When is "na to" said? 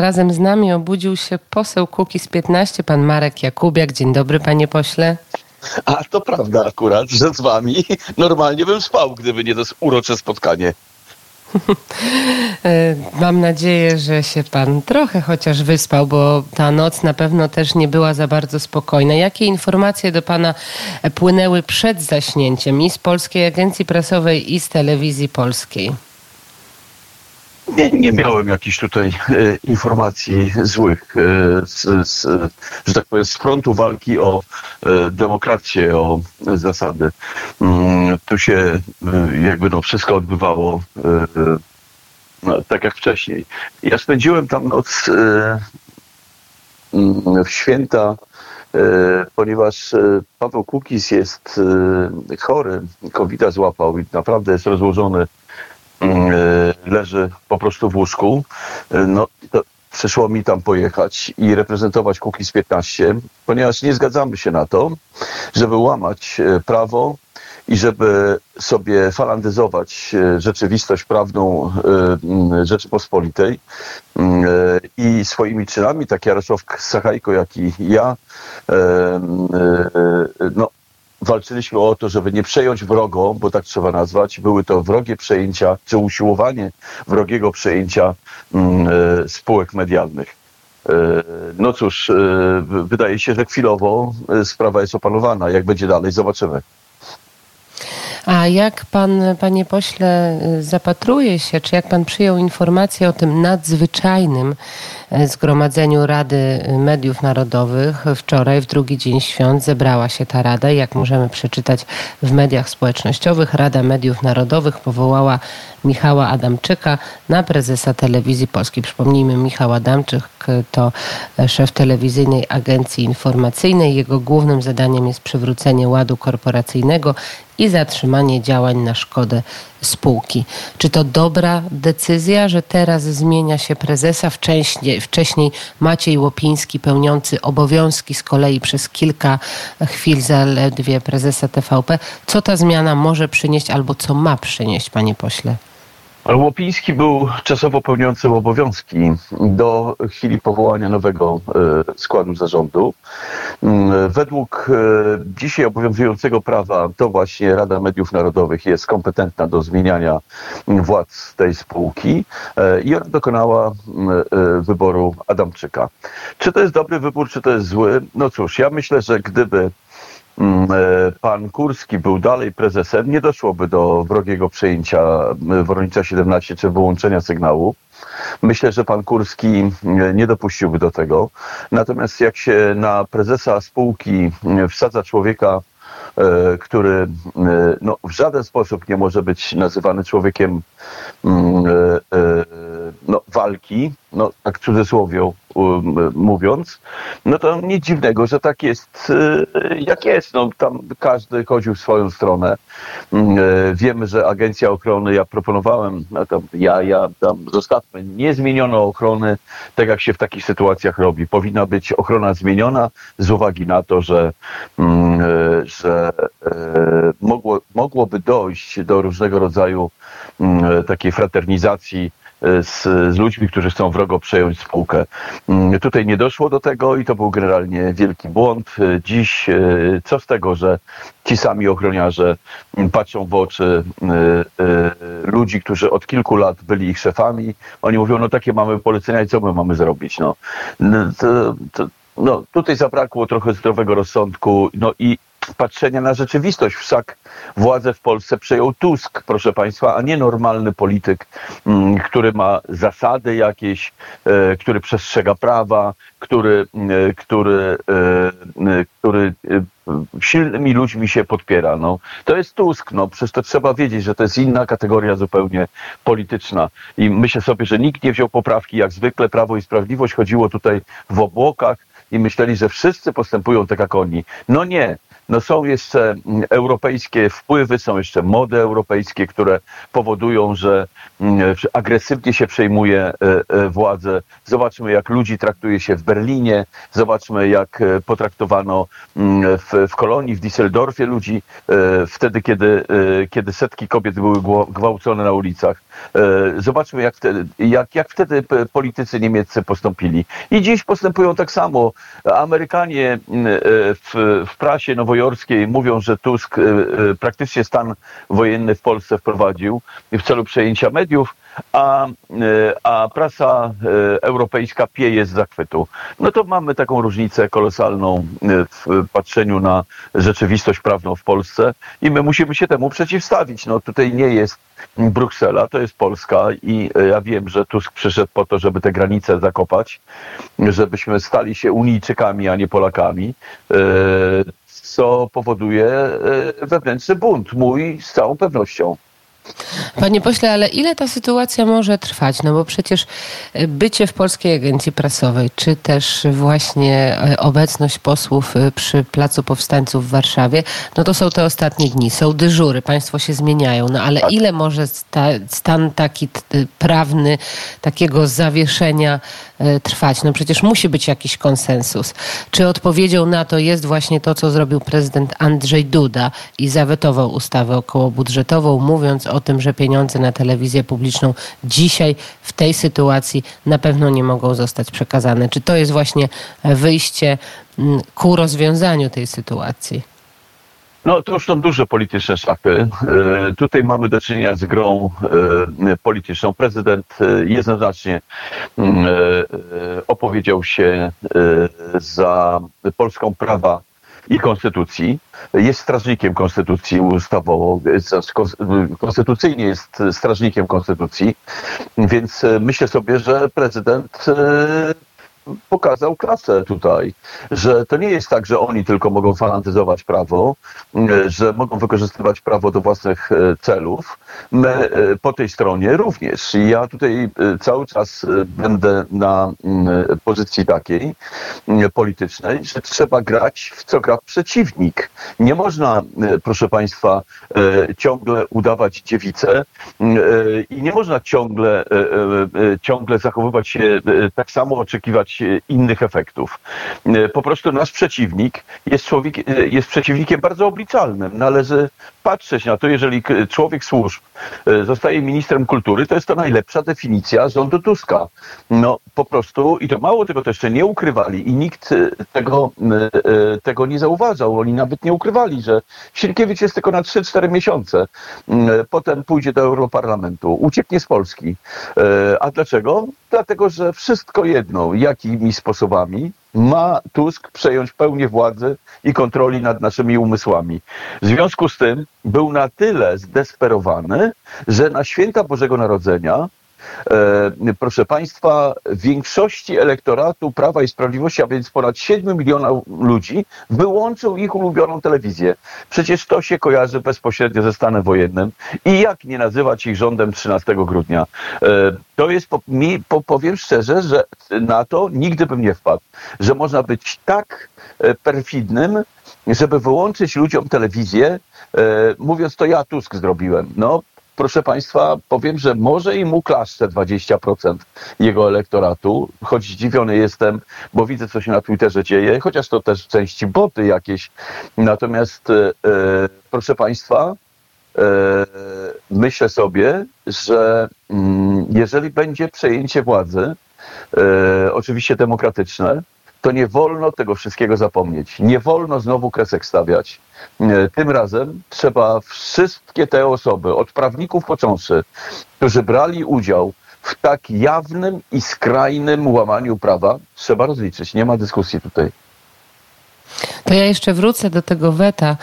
64.50-64.90, 213.66-214.02, 363.26-363.58, 442.64-442.88, 494.60-495.08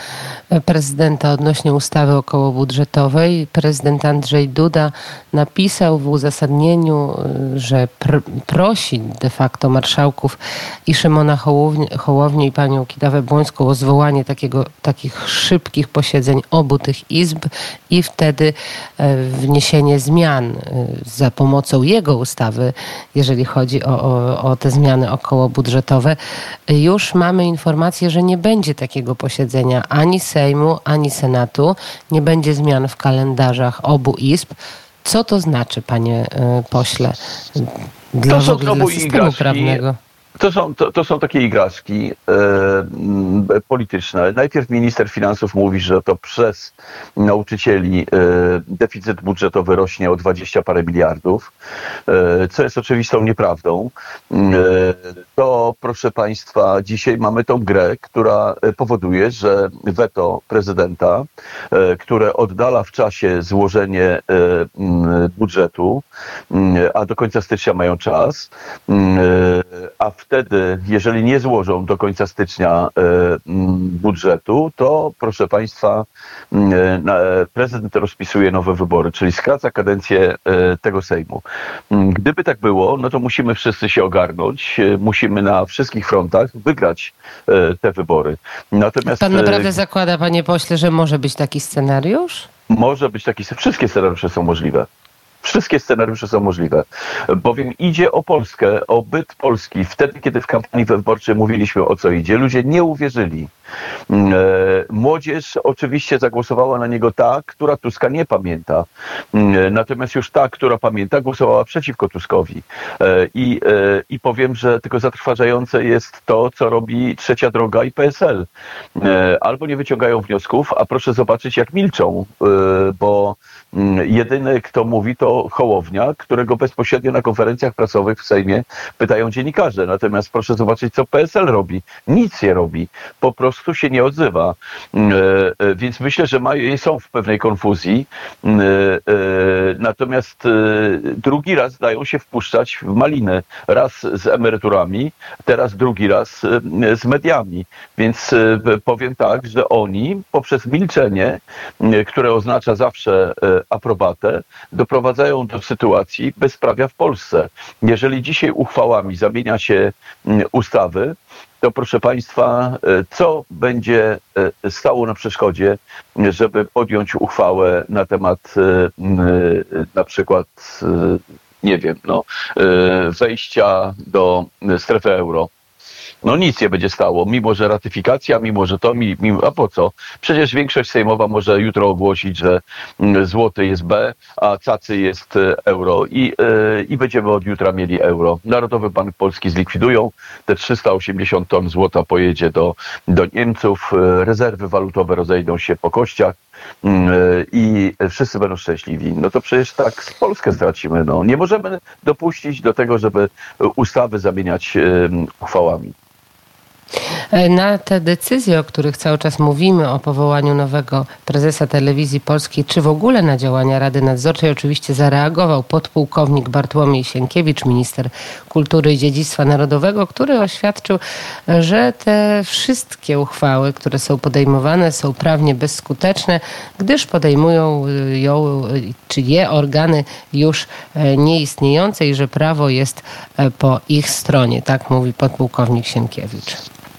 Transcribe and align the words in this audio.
e, 0.50 0.60
prezydenta 0.60 1.32
odnośnie 1.32 1.74
ustawy 1.74 2.14
okołobudżetowej. 2.14 3.46
Prezydent 3.52 4.04
Andrzej 4.04 4.48
Duda 4.48 4.92
napisał 5.32 5.98
w 5.98 6.08
uzasadnieniu, 6.08 7.14
e, 7.54 7.58
że 7.58 7.88
pr 7.98 8.22
prosi 8.46 9.00
de 9.00 9.30
facto 9.30 9.68
marszałków 9.68 10.38
i 10.86 10.94
Szymona 10.94 11.36
Hołownię, 11.98 12.46
i 12.46 12.52
panią 12.52 12.86
Kidawę 12.86 13.22
Błońską 13.22 13.66
o 13.66 13.74
zwołanie 13.74 14.24
takiego, 14.24 14.64
takich 14.82 15.28
szybkich 15.28 15.88
posiedzeń 15.88 16.42
obu 16.50 16.78
tych 16.78 17.10
izb 17.10 17.46
i 17.90 18.02
wtedy 18.02 18.52
e, 18.98 19.16
wniesienie 19.24 20.00
zmian 20.00 20.56
za 21.06 21.30
pomocą 21.30 21.82
jego 21.82 22.16
ustawy, 22.16 22.72
jeżeli 23.14 23.44
chodzi 23.44 23.84
o, 23.84 24.02
o, 24.02 24.42
o 24.42 24.56
te 24.56 24.70
zmiany 24.70 25.10
okołobudżetowe. 25.12 26.16
Już 26.68 27.14
mamy 27.14 27.46
informację, 27.46 27.73
że 28.10 28.22
nie 28.22 28.38
będzie 28.38 28.74
takiego 28.74 29.14
posiedzenia 29.14 29.82
ani 29.88 30.20
Sejmu, 30.20 30.78
ani 30.84 31.10
Senatu, 31.10 31.76
nie 32.10 32.22
będzie 32.22 32.54
zmian 32.54 32.88
w 32.88 32.96
kalendarzach 32.96 33.80
obu 33.82 34.14
izb. 34.18 34.48
Co 35.04 35.24
to 35.24 35.40
znaczy, 35.40 35.82
panie 35.82 36.26
pośle, 36.70 37.12
dla, 38.14 38.36
to 38.36 38.42
są 38.42 38.56
dla 38.56 38.74
systemu 38.86 39.32
prawnego? 39.32 39.94
To 40.38 40.52
są, 40.52 40.74
to, 40.74 40.92
to 40.92 41.04
są 41.04 41.18
takie 41.20 41.42
igraszki 41.42 42.12
e, 42.12 43.60
polityczne. 43.68 44.32
Najpierw 44.32 44.70
minister 44.70 45.08
finansów 45.08 45.54
mówi, 45.54 45.80
że 45.80 46.02
to 46.02 46.16
przez 46.16 46.72
nauczycieli 47.16 48.00
e, 48.00 48.06
deficyt 48.68 49.20
budżetowy 49.20 49.76
rośnie 49.76 50.10
o 50.10 50.16
20 50.16 50.62
parę 50.62 50.82
miliardów, 50.82 51.52
e, 52.08 52.48
co 52.48 52.62
jest 52.62 52.78
oczywistą 52.78 53.22
nieprawdą. 53.22 53.90
E, 54.32 54.36
to, 55.34 55.74
proszę 55.80 56.10
Państwa, 56.10 56.82
dzisiaj 56.82 57.18
mamy 57.18 57.44
tą 57.44 57.64
grę, 57.64 57.96
która 58.00 58.54
powoduje, 58.76 59.30
że 59.30 59.68
weto 59.84 60.40
prezydenta, 60.48 61.24
e, 61.70 61.96
które 61.96 62.32
oddala 62.32 62.82
w 62.82 62.90
czasie 62.90 63.42
złożenie 63.42 64.04
e, 64.04 64.22
budżetu, 65.38 66.02
a 66.94 67.06
do 67.06 67.16
końca 67.16 67.40
stycznia 67.40 67.74
mają 67.74 67.98
czas, 67.98 68.50
a 69.98 70.10
w 70.10 70.23
wtedy, 70.24 70.78
jeżeli 70.86 71.24
nie 71.24 71.40
złożą 71.40 71.84
do 71.84 71.98
końca 71.98 72.26
stycznia 72.26 72.70
e, 72.70 72.90
budżetu, 73.76 74.72
to 74.76 75.12
proszę 75.18 75.48
Państwa, 75.48 76.04
e, 76.52 77.46
prezydent 77.52 77.96
rozpisuje 77.96 78.50
nowe 78.50 78.74
wybory, 78.74 79.12
czyli 79.12 79.32
skraca 79.32 79.70
kadencję 79.70 80.34
e, 80.44 80.76
tego 80.76 81.02
Sejmu. 81.02 81.42
Gdyby 81.90 82.44
tak 82.44 82.58
było, 82.58 82.96
no 82.96 83.10
to 83.10 83.18
musimy 83.18 83.54
wszyscy 83.54 83.88
się 83.88 84.04
ogarnąć, 84.04 84.80
musimy 84.98 85.42
na 85.42 85.64
wszystkich 85.64 86.08
frontach 86.08 86.50
wygrać 86.54 87.12
te 87.80 87.92
wybory. 87.92 88.36
Natomiast 88.72 89.20
Pan 89.20 89.32
naprawdę 89.32 89.72
zakłada, 89.72 90.18
panie 90.18 90.42
pośle, 90.42 90.76
że 90.76 90.90
może 90.90 91.18
być 91.18 91.34
taki 91.34 91.60
scenariusz? 91.60 92.48
Może 92.68 93.08
być 93.08 93.24
taki, 93.24 93.44
wszystkie 93.44 93.88
scenariusze 93.88 94.28
są 94.28 94.42
możliwe. 94.42 94.86
Wszystkie 95.44 95.80
scenariusze 95.80 96.28
są 96.28 96.40
możliwe, 96.40 96.84
bowiem 97.36 97.72
idzie 97.78 98.12
o 98.12 98.22
Polskę, 98.22 98.86
o 98.86 99.02
byt 99.02 99.34
Polski. 99.34 99.84
Wtedy, 99.84 100.20
kiedy 100.20 100.40
w 100.40 100.46
kampanii 100.46 100.86
wyborczej 100.86 101.34
mówiliśmy 101.34 101.84
o 101.84 101.96
co 101.96 102.10
idzie, 102.10 102.38
ludzie 102.38 102.64
nie 102.64 102.82
uwierzyli. 102.82 103.48
Mm, 104.10 104.32
e, 104.32 104.36
młodzież 104.90 105.56
oczywiście 105.56 106.18
zagłosowała 106.18 106.78
na 106.78 106.86
niego 106.86 107.12
ta, 107.12 107.42
która 107.46 107.76
Tuska 107.76 108.08
nie 108.08 108.24
pamięta. 108.24 108.84
Mm, 109.34 109.66
e, 109.66 109.70
natomiast 109.70 110.14
już 110.14 110.30
ta, 110.30 110.48
która 110.48 110.78
pamięta, 110.78 111.20
głosowała 111.20 111.64
przeciwko 111.64 112.08
Tuskowi. 112.08 112.62
E, 113.00 113.28
I, 113.34 113.60
i 114.08 114.20
powiem, 114.20 114.54
że 114.54 114.80
tylko 114.80 115.00
zatrważające 115.00 115.84
jest 115.84 116.22
to, 116.26 116.50
co 116.50 116.70
robi 116.70 117.16
Trzecia 117.16 117.50
Droga 117.50 117.84
i 117.84 117.92
PSL. 117.92 118.46
Albo 119.40 119.66
nie 119.66 119.76
wyciągają 119.76 120.20
wniosków, 120.20 120.72
a 120.72 120.84
proszę 120.86 121.14
zobaczyć, 121.14 121.56
jak 121.56 121.72
milczą, 121.72 122.24
bo 122.98 123.36
jedyny, 124.04 124.60
kto 124.60 124.84
mówi, 124.84 125.16
to 125.16 125.48
Hołownia, 125.50 126.14
którego 126.18 126.56
bezpośrednio 126.56 127.12
na 127.12 127.22
konferencjach 127.22 127.74
prasowych 127.74 128.20
w 128.20 128.24
Sejmie 128.24 128.64
pytają 128.98 129.30
dziennikarze. 129.30 129.86
Natomiast 129.86 130.32
proszę 130.32 130.54
zobaczyć, 130.54 130.94
co 130.94 131.04
PSL 131.04 131.46
robi. 131.46 131.82
Nic 132.06 132.42
nie 132.42 132.54
robi. 132.54 132.88
Po 133.20 133.32
prostu 133.32 133.54
prostu 133.64 133.74
się 133.74 133.90
nie 133.90 134.04
odzywa. 134.04 134.54
Mm, 134.94 135.12
e, 135.12 135.16
e, 135.58 135.74
więc 135.74 136.00
myślę, 136.00 136.26
że 136.26 136.40
mają, 136.40 136.76
są 136.76 136.98
w 136.98 137.08
pewnej 137.08 137.38
konfuzji. 137.38 138.06
Mm, 138.44 138.60
e, 138.60 138.64
natomiast 139.78 140.42
drugi 141.16 141.54
raz 141.54 141.78
dają 141.78 142.04
się 142.04 142.18
wpuszczać 142.18 142.78
w 142.82 142.94
maliny. 142.94 143.42
Raz 143.68 143.92
z 144.12 144.26
emeryturami, 144.26 145.12
teraz 145.44 145.76
drugi 145.76 146.08
raz 146.08 146.40
z 146.94 147.04
mediami. 147.04 147.64
Więc 147.98 148.34
powiem 148.84 149.16
tak, 149.16 149.46
że 149.46 149.68
oni 149.68 150.22
poprzez 150.32 150.66
milczenie, 150.66 151.40
które 152.06 152.32
oznacza 152.32 152.74
zawsze 152.74 153.34
aprobatę, 153.70 154.42
doprowadzają 154.72 155.46
do 155.46 155.62
sytuacji 155.62 156.32
bezprawia 156.36 156.88
w 156.88 156.94
Polsce. 156.94 157.48
Jeżeli 157.82 158.22
dzisiaj 158.22 158.50
uchwałami 158.50 159.16
zamienia 159.16 159.58
się 159.58 159.92
ustawy, 160.52 161.16
to 161.64 161.70
proszę 161.70 162.00
Państwa, 162.00 162.78
e, 162.82 163.04
co 163.10 163.44
będzie 163.50 164.18
e, 164.64 164.70
stało 164.70 165.06
na 165.06 165.14
przeszkodzie, 165.14 165.78
żeby 166.16 166.64
podjąć 166.64 167.14
uchwałę 167.14 167.84
na 167.88 168.06
temat 168.06 168.54
e, 168.56 168.90
na 169.94 170.04
przykład, 170.04 170.46
nie 171.62 171.78
wiem, 171.78 171.96
no, 172.04 172.24
wejścia 173.20 173.94
do 174.06 174.44
strefy 174.78 175.10
euro 175.12 175.48
no 176.24 176.36
nic 176.36 176.60
nie 176.60 176.70
będzie 176.70 176.90
stało, 176.90 177.26
mimo 177.26 177.54
że 177.54 177.68
ratyfikacja, 177.68 178.38
mimo 178.38 178.66
że 178.66 178.78
to, 178.78 178.94
mimo, 178.94 179.44
a 179.46 179.50
po 179.50 179.68
co? 179.68 179.92
Przecież 180.20 180.54
większość 180.54 180.90
sejmowa 180.90 181.28
może 181.28 181.60
jutro 181.60 181.88
ogłosić, 181.88 182.36
że 182.36 182.60
mm, 183.00 183.26
złoty 183.26 183.66
jest 183.66 183.84
B, 183.84 184.14
a 184.36 184.58
cacy 184.58 184.96
jest 184.96 185.36
e, 185.36 185.56
euro 185.64 186.06
i, 186.06 186.32
yy, 186.38 186.86
i 186.88 186.96
będziemy 186.96 187.30
od 187.30 187.46
jutra 187.46 187.72
mieli 187.72 188.00
euro. 188.00 188.38
Narodowy 188.44 188.90
Bank 188.90 189.16
Polski 189.16 189.50
zlikwidują, 189.50 190.10
te 190.46 190.54
380 190.54 191.48
ton 191.48 191.68
złota 191.68 192.02
pojedzie 192.02 192.50
do, 192.50 192.74
do 193.08 193.26
Niemców, 193.32 193.92
e, 193.92 194.24
rezerwy 194.24 194.68
walutowe 194.68 195.14
rozejdą 195.14 195.58
się 195.58 195.76
po 195.76 195.90
kościach 195.90 196.34
mm, 196.84 197.12
i 197.52 197.94
wszyscy 198.10 198.38
będą 198.38 198.56
szczęśliwi. 198.56 199.12
No 199.12 199.30
to 199.30 199.40
przecież 199.40 199.72
tak 199.72 200.14
Polskę 200.20 200.52
stracimy. 200.52 201.04
No. 201.04 201.24
Nie 201.24 201.36
możemy 201.36 201.78
dopuścić 202.02 202.60
do 202.60 202.74
tego, 202.74 202.98
żeby 202.98 203.28
ustawy 203.76 204.18
zamieniać 204.18 204.78
uchwałami. 205.40 205.92
E, 207.30 207.48
na 207.48 207.78
te 207.78 208.00
decyzje, 208.00 208.60
o 208.60 208.64
których 208.64 208.96
cały 208.96 209.18
czas 209.18 209.38
mówimy, 209.38 209.90
o 209.90 209.98
powołaniu 209.98 210.54
nowego 210.54 211.06
prezesa 211.24 211.66
telewizji 211.66 212.20
polskiej, 212.20 212.64
czy 212.64 212.82
w 212.82 212.88
ogóle 212.88 213.22
na 213.22 213.36
działania 213.36 213.78
Rady 213.78 214.02
Nadzorczej, 214.02 214.50
oczywiście 214.50 214.94
zareagował 214.94 215.62
podpułkownik 215.62 216.48
Bartłomiej 216.48 217.04
Sienkiewicz, 217.04 217.64
minister 217.64 218.08
kultury 218.48 218.92
i 218.92 218.98
dziedzictwa 218.98 219.44
narodowego, 219.44 220.06
który 220.06 220.40
oświadczył, 220.40 220.98
że 221.60 221.92
te 221.92 222.42
wszystkie 222.44 223.20
uchwały, 223.20 223.72
które 223.72 223.98
są 223.98 224.18
podejmowane, 224.18 224.92
są 224.92 225.14
prawnie 225.14 225.54
bezskuteczne, 225.54 226.40
gdyż 226.78 227.06
podejmują 227.06 227.86
ją, 228.12 228.62
czy 229.08 229.20
je 229.20 229.50
organy 229.50 230.04
już 230.32 230.66
e, 230.94 231.16
nieistniejące 231.16 232.06
i 232.06 232.14
że 232.14 232.28
prawo 232.28 232.68
jest 232.68 233.02
e, 233.36 233.50
po 233.50 233.80
ich 233.88 234.10
stronie. 234.10 234.62
Tak 234.62 234.90
mówi 234.90 235.12
podpułkownik 235.12 235.86
Sienkiewicz. 235.86 236.56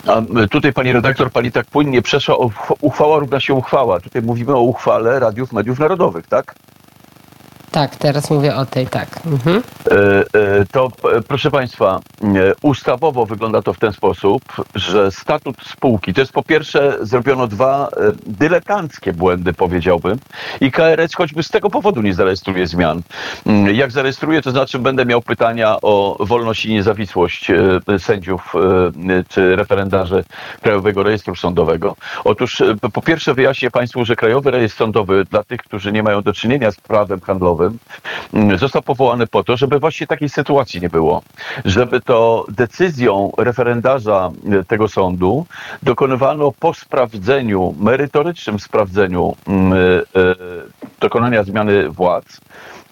A 0.07 0.47
tutaj 0.47 0.73
pani 0.73 0.93
redaktor, 0.93 1.31
pani 1.31 1.51
tak 1.51 1.65
płynnie 1.65 2.01
przeszła, 2.01 2.35
uchwała 2.81 3.19
równa 3.19 3.39
się 3.39 3.53
uchwała. 3.53 3.99
Tutaj 3.99 4.21
mówimy 4.21 4.55
o 4.55 4.61
uchwale 4.61 5.19
Radiów 5.19 5.51
Mediów 5.51 5.79
Narodowych, 5.79 6.27
tak? 6.27 6.55
Tak, 7.75 7.95
teraz 7.95 8.29
mówię 8.29 8.55
o 8.55 8.65
tej, 8.65 8.87
tak. 8.87 9.07
Mhm. 9.25 9.63
E, 9.91 9.91
e, 9.91 10.65
to 10.71 10.91
e, 11.17 11.21
proszę 11.21 11.51
Państwa, 11.51 11.99
ustawowo 12.61 13.25
wygląda 13.25 13.61
to 13.61 13.73
w 13.73 13.79
ten 13.79 13.93
sposób, 13.93 14.43
że 14.75 15.11
statut 15.11 15.55
spółki, 15.63 16.13
to 16.13 16.21
jest 16.21 16.31
po 16.31 16.43
pierwsze 16.43 16.97
zrobiono 17.01 17.47
dwa 17.47 17.89
dyletanckie 18.25 19.13
błędy, 19.13 19.53
powiedziałbym, 19.53 20.19
i 20.61 20.71
KRS 20.71 21.15
choćby 21.15 21.43
z 21.43 21.49
tego 21.49 21.69
powodu 21.69 22.01
nie 22.01 22.13
zarejestruje 22.13 22.67
zmian. 22.67 23.01
Mm, 23.45 23.75
jak 23.75 23.91
zarejestruje, 23.91 24.41
to 24.41 24.51
znaczy 24.51 24.79
będę 24.79 25.05
miał 25.05 25.21
pytania 25.21 25.77
o 25.81 26.17
wolność 26.19 26.65
i 26.65 26.73
niezawisłość 26.73 27.51
sędziów 27.99 28.53
czy 29.29 29.55
referendarzy 29.55 30.23
Krajowego 30.61 31.03
Rejestru 31.03 31.35
Sądowego. 31.35 31.95
Otóż 32.23 32.63
po 32.93 33.01
pierwsze 33.01 33.33
wyjaśnię 33.33 33.71
Państwu, 33.71 34.05
że 34.05 34.15
Krajowy 34.15 34.51
Rejestr 34.51 34.77
Sądowy 34.77 35.25
dla 35.31 35.43
tych, 35.43 35.59
którzy 35.61 35.91
nie 35.91 36.03
mają 36.03 36.21
do 36.21 36.33
czynienia 36.33 36.71
z 36.71 36.75
prawem 36.75 37.21
handlowym, 37.21 37.64
Mm, 38.33 38.57
został 38.57 38.81
powołany 38.81 39.27
po 39.27 39.43
to, 39.43 39.57
żeby 39.57 39.79
właśnie 39.79 40.07
takiej 40.07 40.29
sytuacji 40.29 40.81
nie 40.81 40.89
było. 40.89 41.21
Żeby 41.65 42.01
to 42.01 42.45
decyzją 42.49 43.31
referendarza 43.37 44.31
e, 44.51 44.63
tego 44.63 44.87
sądu 44.87 45.45
dokonywano 45.83 46.51
po 46.51 46.73
sprawdzeniu, 46.73 47.75
merytorycznym 47.79 48.59
sprawdzeniu 48.59 49.35
mm, 49.47 49.73
e, 49.73 49.77
e, 49.77 50.35
dokonania 50.99 51.43
zmiany 51.43 51.89
władz, 51.89 52.41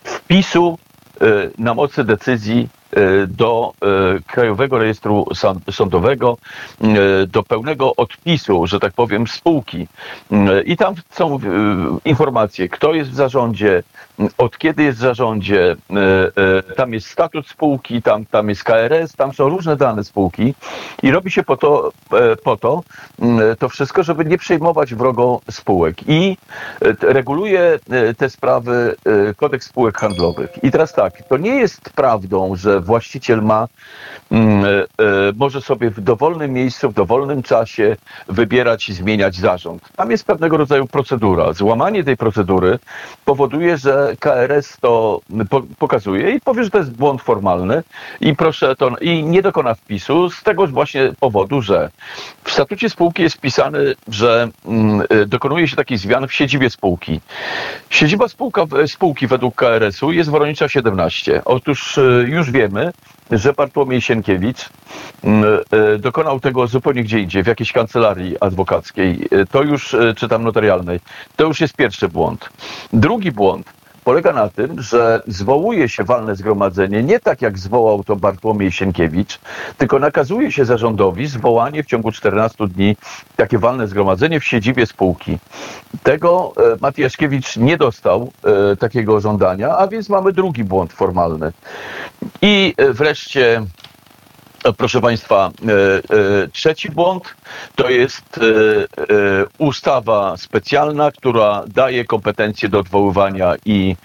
wpisu 0.03 0.77
na 1.57 1.73
mocy 1.73 2.03
decyzji 2.03 2.69
E, 2.82 2.82
do 3.27 3.73
e, 3.81 4.19
Krajowego 4.27 4.77
Rejestru 4.77 5.25
Sądowego, 5.71 6.37
e, 6.81 7.27
do 7.27 7.43
pełnego 7.43 7.95
odpisu, 7.95 8.67
że 8.67 8.79
tak 8.79 8.93
powiem, 8.93 9.27
spółki. 9.27 9.87
I 10.65 10.77
tam 10.77 10.95
są 11.09 11.39
informacje, 12.05 12.69
kto 12.69 12.93
jest 12.93 13.09
w 13.09 13.15
zarządzie, 13.15 13.83
od 14.37 14.57
kiedy 14.57 14.83
jest 14.83 14.97
w 14.97 15.01
zarządzie, 15.01 15.75
tam 16.75 16.93
jest 16.93 17.07
statut 17.07 17.47
spółki, 17.47 18.01
tam, 18.01 18.25
tam 18.25 18.49
jest 18.49 18.63
KRS, 18.63 19.13
tam 19.15 19.33
są 19.33 19.49
różne 19.49 19.75
dane 19.75 20.03
spółki 20.03 20.53
i 21.03 21.11
robi 21.11 21.31
się 21.31 21.43
po 21.43 21.57
to, 21.57 21.91
po 22.43 22.57
to, 22.57 22.83
to 23.59 23.69
wszystko, 23.69 24.03
żeby 24.03 24.25
nie 24.25 24.37
przejmować 24.37 24.95
wrogo 24.95 25.41
spółek. 25.51 25.95
I 26.07 26.37
reguluje 27.01 27.79
te 28.17 28.29
sprawy 28.29 28.95
kodeks 29.37 29.67
spółek 29.67 29.97
handlowych. 29.97 30.63
I 30.63 30.71
teraz 30.71 30.93
tak, 30.93 31.23
to 31.29 31.37
nie 31.37 31.55
jest 31.55 31.89
prawdą, 31.89 32.55
że 32.55 32.81
właściciel 32.83 33.41
ma, 33.41 33.67
mm, 34.31 34.65
może 35.35 35.61
sobie 35.61 35.89
w 35.89 36.01
dowolnym 36.01 36.53
miejscu, 36.53 36.89
w 36.89 36.93
dowolnym 36.93 37.43
czasie 37.43 37.95
wybierać 38.27 38.89
i 38.89 38.93
zmieniać 38.93 39.35
zarząd. 39.35 39.89
Tam 39.95 40.11
jest 40.11 40.25
pewnego 40.25 40.57
rodzaju 40.57 40.87
procedura. 40.87 41.53
Złamanie 41.53 42.03
tej 42.03 42.17
procedury 42.17 42.79
powoduje, 43.25 43.77
że 43.77 44.13
KRS 44.19 44.77
to 44.81 45.21
pokazuje 45.79 46.31
i 46.31 46.41
powie, 46.41 46.63
że 46.63 46.69
to 46.69 46.77
jest 46.77 46.91
błąd 46.91 47.21
formalny 47.21 47.83
i 48.21 48.35
proszę 48.35 48.75
to 48.75 48.97
i 49.01 49.23
nie 49.23 49.41
dokona 49.41 49.75
wpisu 49.75 50.29
z 50.29 50.43
tego 50.43 50.67
właśnie 50.67 51.13
powodu, 51.19 51.61
że 51.61 51.89
w 52.43 52.51
statucie 52.51 52.89
spółki 52.89 53.23
jest 53.23 53.35
wpisane, 53.35 53.79
że 54.07 54.49
mm, 54.65 55.01
y, 55.13 55.25
dokonuje 55.25 55.67
się 55.67 55.75
takich 55.75 55.99
zmian 55.99 56.27
w 56.27 56.33
siedzibie 56.33 56.69
spółki. 56.69 57.19
Siedziba 57.89 58.27
spółka, 58.27 58.65
spółki 58.87 59.27
według 59.27 59.55
KRS-u 59.55 60.11
jest 60.11 60.29
Woronicza 60.29 60.69
17. 60.69 61.41
Otóż 61.45 61.99
już 62.25 62.51
wiemy, 62.51 62.72
że 63.31 63.53
Bartłomiej 63.53 64.01
Sienkiewicz 64.01 64.69
mm, 65.23 65.59
y, 65.95 65.99
dokonał 65.99 66.39
tego 66.39 66.67
zupełnie 66.67 67.03
gdzie 67.03 67.19
indziej, 67.19 67.43
w 67.43 67.47
jakiejś 67.47 67.71
kancelarii 67.71 68.39
adwokackiej. 68.39 69.27
To 69.51 69.63
już, 69.63 69.95
czy 70.17 70.27
tam 70.27 70.43
notarialnej. 70.43 70.99
To 71.35 71.43
już 71.43 71.61
jest 71.61 71.75
pierwszy 71.75 72.07
błąd. 72.07 72.49
Drugi 72.93 73.31
błąd 73.31 73.82
polega 74.03 74.33
na 74.33 74.49
tym, 74.49 74.81
że 74.81 75.21
zwołuje 75.27 75.89
się 75.89 76.03
walne 76.03 76.35
zgromadzenie 76.35 77.03
nie 77.03 77.19
tak 77.19 77.41
jak 77.41 77.59
zwołał 77.59 78.03
to 78.03 78.15
Bartłomiej 78.15 78.71
Sienkiewicz, 78.71 79.39
tylko 79.77 79.99
nakazuje 79.99 80.51
się 80.51 80.65
zarządowi 80.65 81.27
zwołanie 81.27 81.83
w 81.83 81.85
ciągu 81.85 82.11
14 82.11 82.67
dni 82.67 82.97
takie 83.35 83.59
walne 83.59 83.87
zgromadzenie 83.87 84.39
w 84.39 84.45
siedzibie 84.45 84.85
spółki. 84.85 85.37
Tego 86.03 86.53
e, 86.57 86.77
Matiaszkiewicz 86.81 87.57
nie 87.57 87.77
dostał 87.77 88.31
e, 88.71 88.75
takiego 88.75 89.19
żądania, 89.19 89.77
a 89.77 89.87
więc 89.87 90.09
mamy 90.09 90.33
drugi 90.33 90.63
błąd 90.63 90.93
formalny. 90.93 91.51
I 92.41 92.73
e, 92.77 92.93
wreszcie 92.93 93.65
Proszę 94.77 95.01
Państwa, 95.01 95.51
trzeci 96.51 96.91
błąd 96.91 97.35
to 97.75 97.89
jest 97.89 98.39
ustawa 99.57 100.37
specjalna, 100.37 101.11
która 101.11 101.63
daje 101.67 102.05
kompetencje 102.05 102.69
do 102.69 102.79
odwoływania 102.79 103.55
i 103.65 103.95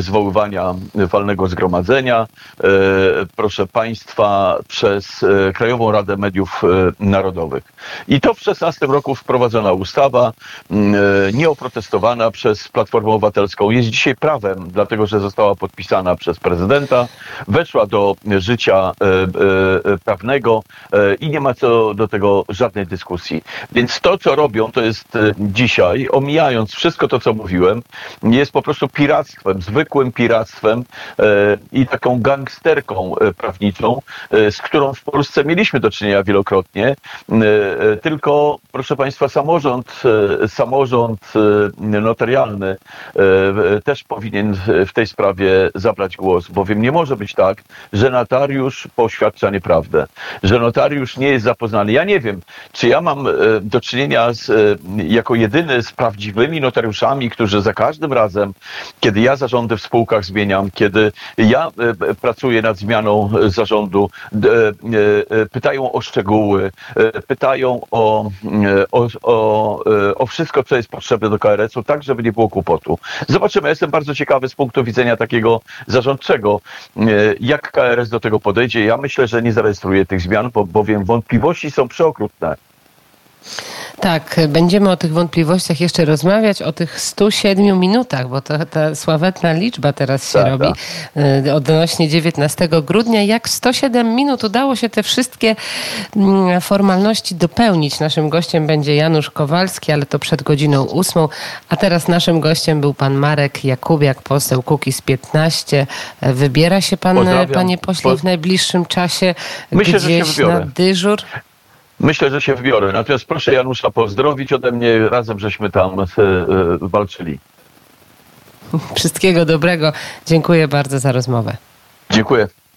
zwoływania 0.00 0.74
walnego 0.94 1.48
zgromadzenia. 1.48 2.26
Proszę 3.36 3.66
Państwa, 3.66 4.58
przez 4.68 5.24
Krajową 5.54 5.92
Radę 5.92 6.16
Mediów 6.16 6.62
Narodowych. 7.00 7.64
I 8.08 8.20
to 8.20 8.34
w 8.34 8.40
16 8.40 8.86
roku 8.86 9.14
wprowadzona 9.14 9.72
ustawa, 9.72 10.32
nieoprotestowana 11.32 12.30
przez 12.30 12.68
Platformę 12.68 13.10
Obywatelską, 13.10 13.70
jest 13.70 13.88
dzisiaj 13.88 14.16
prawem, 14.16 14.68
dlatego 14.70 15.06
że 15.06 15.20
została 15.20 15.54
podpisana 15.54 16.16
przez 16.16 16.38
prezydenta, 16.38 17.08
weszła 17.48 17.86
do 17.86 18.16
życia 18.38 18.92
E, 19.00 19.26
prawnego 20.04 20.62
e, 20.92 21.14
i 21.14 21.30
nie 21.30 21.40
ma 21.40 21.54
co 21.54 21.94
do 21.94 22.08
tego 22.08 22.44
żadnej 22.48 22.86
dyskusji. 22.86 23.44
Więc 23.72 24.00
to, 24.00 24.18
co 24.18 24.34
robią, 24.34 24.72
to 24.72 24.82
jest 24.82 25.16
e, 25.16 25.32
dzisiaj, 25.38 26.08
omijając 26.10 26.74
wszystko 26.74 27.08
to, 27.08 27.20
co 27.20 27.32
mówiłem, 27.32 27.82
jest 28.22 28.52
po 28.52 28.62
prostu 28.62 28.88
piractwem, 28.88 29.62
zwykłym 29.62 30.12
piractwem 30.12 30.84
i 31.72 31.86
taką 31.86 32.20
gangsterką 32.20 33.14
prawniczą, 33.36 34.02
z 34.30 34.58
którą 34.58 34.94
w 34.94 35.04
Polsce 35.04 35.44
mieliśmy 35.44 35.80
do 35.80 35.90
czynienia 35.90 36.22
wielokrotnie. 36.22 36.96
Tylko, 38.02 38.58
proszę 38.72 38.96
Państwa, 38.96 39.28
samorząd, 39.28 40.02
samorząd 40.48 41.32
notarialny 41.78 42.76
też 43.84 44.04
powinien 44.04 44.56
w 44.86 44.92
tej 44.92 45.06
sprawie 45.06 45.70
zabrać 45.74 46.16
głos, 46.16 46.48
bowiem 46.48 46.82
nie 46.82 46.92
może 46.92 47.16
być 47.16 47.32
tak, 47.34 47.62
że 47.92 48.10
notariusz 48.10 48.88
po 48.96 49.08
prawdę, 49.60 50.06
że 50.42 50.58
notariusz 50.58 51.16
nie 51.16 51.28
jest 51.28 51.44
zapoznany. 51.44 51.92
Ja 51.92 52.04
nie 52.04 52.20
wiem, 52.20 52.40
czy 52.72 52.88
ja 52.88 53.00
mam 53.00 53.26
e, 53.26 53.32
do 53.60 53.80
czynienia 53.80 54.32
z, 54.32 54.50
e, 54.50 54.54
jako 54.96 55.34
jedyny 55.34 55.82
z 55.82 55.92
prawdziwymi 55.92 56.60
notariuszami, 56.60 57.30
którzy 57.30 57.62
za 57.62 57.74
każdym 57.74 58.12
razem, 58.12 58.52
kiedy 59.00 59.20
ja 59.20 59.36
zarządy 59.36 59.76
w 59.76 59.82
spółkach 59.82 60.24
zmieniam, 60.24 60.70
kiedy 60.70 61.12
ja 61.38 61.70
e, 62.08 62.14
pracuję 62.14 62.62
nad 62.62 62.76
zmianą 62.76 63.30
zarządu, 63.46 64.10
pytają 65.52 65.92
o 65.92 66.00
szczegóły, 66.00 66.72
pytają 67.26 67.80
o, 67.90 68.30
o, 68.92 69.08
o, 69.22 69.84
o 70.16 70.26
wszystko, 70.26 70.64
co 70.64 70.76
jest 70.76 70.88
potrzebne 70.88 71.30
do 71.30 71.38
KRS-u, 71.38 71.82
tak, 71.82 72.02
żeby 72.02 72.22
nie 72.22 72.32
było 72.32 72.48
kłopotu. 72.48 72.98
Zobaczymy, 73.28 73.66
ja 73.66 73.70
jestem 73.70 73.90
bardzo 73.90 74.14
ciekawy 74.14 74.48
z 74.48 74.54
punktu 74.54 74.84
widzenia 74.84 75.16
takiego 75.16 75.60
zarządczego, 75.86 76.60
jak 77.40 77.72
KRS 77.72 78.08
do 78.08 78.20
tego 78.20 78.40
podejdzie. 78.40 78.84
Ja 78.84 78.96
myślę, 78.96 79.26
że 79.26 79.35
nie 79.42 79.52
zarejestruje 79.52 80.06
tych 80.06 80.20
zmian, 80.20 80.50
bo, 80.54 80.64
bowiem 80.64 81.04
wątpliwości 81.04 81.70
są 81.70 81.88
przeokrutne. 81.88 82.56
Tak, 84.00 84.40
będziemy 84.48 84.90
o 84.90 84.96
tych 84.96 85.12
wątpliwościach 85.12 85.80
jeszcze 85.80 86.04
rozmawiać, 86.04 86.62
o 86.62 86.72
tych 86.72 87.00
107 87.00 87.80
minutach, 87.80 88.28
bo 88.28 88.40
to 88.40 88.66
ta 88.66 88.94
sławetna 88.94 89.52
liczba 89.52 89.92
teraz 89.92 90.32
się 90.32 90.38
tak, 90.38 90.48
robi 90.48 90.64
tak. 90.64 91.54
odnośnie 91.54 92.08
19 92.08 92.68
grudnia. 92.68 93.22
Jak 93.22 93.48
107 93.48 94.14
minut 94.14 94.44
udało 94.44 94.76
się 94.76 94.88
te 94.88 95.02
wszystkie 95.02 95.56
mm, 96.16 96.60
formalności 96.60 97.34
dopełnić? 97.34 98.00
Naszym 98.00 98.28
gościem 98.28 98.66
będzie 98.66 98.96
Janusz 98.96 99.30
Kowalski, 99.30 99.92
ale 99.92 100.06
to 100.06 100.18
przed 100.18 100.42
godziną 100.42 100.88
8. 100.90 101.26
A 101.68 101.76
teraz 101.76 102.08
naszym 102.08 102.40
gościem 102.40 102.80
był 102.80 102.94
pan 102.94 103.14
Marek 103.14 103.64
Jakubiak, 103.64 104.22
poseł 104.22 104.62
Kukiz 104.62 105.00
15. 105.00 105.86
Wybiera 106.22 106.80
się 106.80 106.96
pan, 106.96 107.16
Pozdrawiam. 107.16 107.48
panie 107.48 107.78
pośle, 107.78 108.16
w 108.16 108.24
najbliższym 108.24 108.86
czasie 108.86 109.34
Myślę, 109.72 110.00
gdzieś 110.00 110.38
na 110.38 110.60
dyżur? 110.60 111.18
Myślę, 112.00 112.30
że 112.30 112.40
się 112.40 112.54
wbiorę. 112.54 112.92
Natomiast 112.92 113.24
proszę 113.24 113.52
Janusza 113.52 113.90
pozdrowić 113.90 114.52
ode 114.52 114.72
mnie. 114.72 115.08
Razem 115.08 115.38
żeśmy 115.38 115.70
tam 115.70 116.00
e, 116.00 116.02
e, 116.02 116.06
walczyli. 116.80 117.38
Wszystkiego 118.94 119.44
dobrego. 119.44 119.92
Dziękuję 120.26 120.68
bardzo 120.68 120.98
za 120.98 121.12
rozmowę. 121.12 121.56
Dziękuję. 122.10 122.48